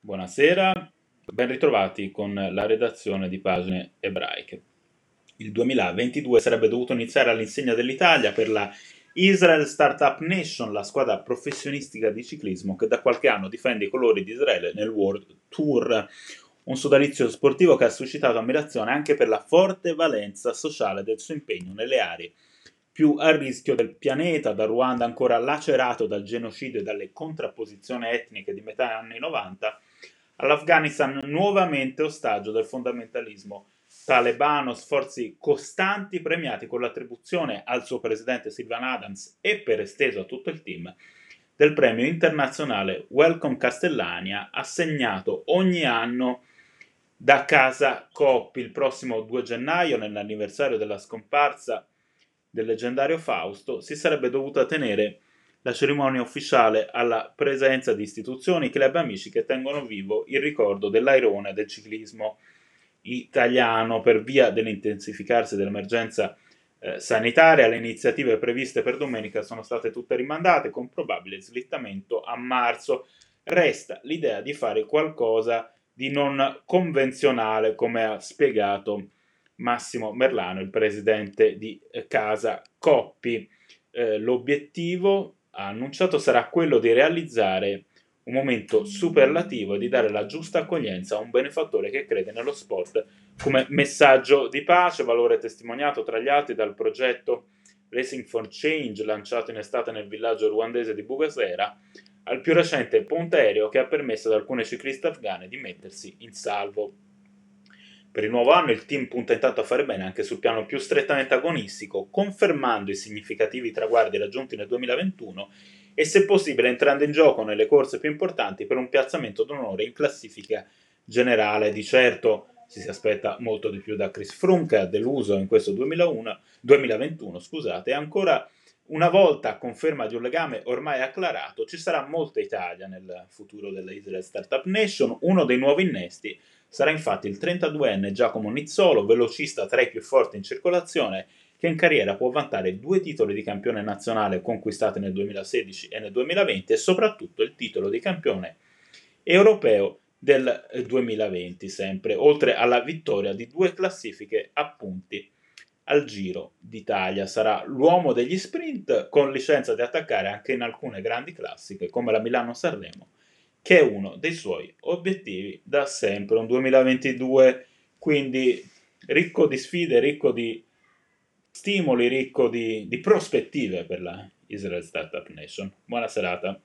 [0.00, 0.92] Buonasera,
[1.32, 4.62] ben ritrovati con la redazione di pagine ebraiche.
[5.38, 8.70] Il 2022 sarebbe dovuto iniziare all'insegna dell'Italia per la
[9.14, 14.22] Israel Startup Nation, la squadra professionistica di ciclismo che da qualche anno difende i colori
[14.22, 16.08] di Israele nel World Tour,
[16.62, 21.34] un sodalizio sportivo che ha suscitato ammirazione anche per la forte valenza sociale del suo
[21.34, 22.32] impegno nelle aree
[22.98, 28.52] più a rischio del pianeta, da Ruanda ancora lacerato dal genocidio e dalle contrapposizioni etniche
[28.52, 29.80] di metà anni 90,
[30.40, 33.70] all'Afghanistan nuovamente ostaggio del fondamentalismo
[34.04, 40.24] talebano, sforzi costanti premiati con l'attribuzione al suo presidente Silvan Adams e per esteso a
[40.24, 40.94] tutto il team
[41.56, 46.42] del premio internazionale Welcome Castellania assegnato ogni anno
[47.16, 51.84] da Casa Coppi il prossimo 2 gennaio nell'anniversario della scomparsa
[52.48, 55.20] del leggendario Fausto si sarebbe dovuta tenere
[55.68, 61.52] la cerimonia ufficiale alla presenza di istituzioni, club amici che tengono vivo il ricordo dell'airone
[61.52, 62.38] del ciclismo
[63.02, 66.34] italiano per via dell'intensificarsi dell'emergenza
[66.78, 67.68] eh, sanitaria.
[67.68, 73.06] Le iniziative previste per domenica sono state tutte rimandate con probabile slittamento a marzo.
[73.42, 79.10] Resta l'idea di fare qualcosa di non convenzionale, come ha spiegato
[79.56, 83.46] Massimo Merlano, il presidente di Casa Coppi.
[83.90, 87.84] Eh, l'obiettivo ha annunciato sarà quello di realizzare
[88.24, 92.52] un momento superlativo e di dare la giusta accoglienza a un benefattore che crede nello
[92.52, 93.04] sport
[93.42, 97.48] come messaggio di pace, valore testimoniato tra gli altri dal progetto
[97.88, 101.80] Racing for Change lanciato in estate nel villaggio ruandese di Bugasera,
[102.24, 106.32] al più recente ponte aereo che ha permesso ad alcune cicliste afghane di mettersi in
[106.32, 106.92] salvo.
[108.10, 110.78] Per il nuovo anno il team punta intanto a fare bene anche sul piano più
[110.78, 115.50] strettamente agonistico, confermando i significativi traguardi raggiunti nel 2021
[115.94, 119.92] e se possibile entrando in gioco nelle corse più importanti per un piazzamento d'onore in
[119.92, 120.66] classifica
[121.04, 121.72] generale.
[121.72, 125.46] Di certo si si aspetta molto di più da Chris Froome che ha deluso in
[125.46, 128.48] questo 2001, 2021 scusate, ancora
[128.88, 133.70] una volta a conferma di un legame ormai acclarato, ci sarà molta Italia nel futuro
[133.70, 136.38] della Israel Startup Nation, uno dei nuovi innesti
[136.70, 141.76] Sarà infatti il 32enne Giacomo Nizzolo, velocista tra i più forti in circolazione, che in
[141.76, 146.76] carriera può vantare due titoli di campione nazionale conquistati nel 2016 e nel 2020 e
[146.76, 148.56] soprattutto il titolo di campione
[149.22, 155.28] europeo del 2020 sempre, oltre alla vittoria di due classifiche a punti
[155.84, 157.26] al Giro d'Italia.
[157.26, 162.20] Sarà l'uomo degli sprint con licenza di attaccare anche in alcune grandi classiche come la
[162.20, 163.08] Milano-Sanremo
[163.60, 167.66] che è uno dei suoi obiettivi da sempre, un 2022
[167.98, 168.62] quindi
[169.06, 170.64] ricco di sfide, ricco di
[171.50, 175.70] stimoli, ricco di, di prospettive per la Israel Startup Nation.
[175.84, 176.58] Buona serata.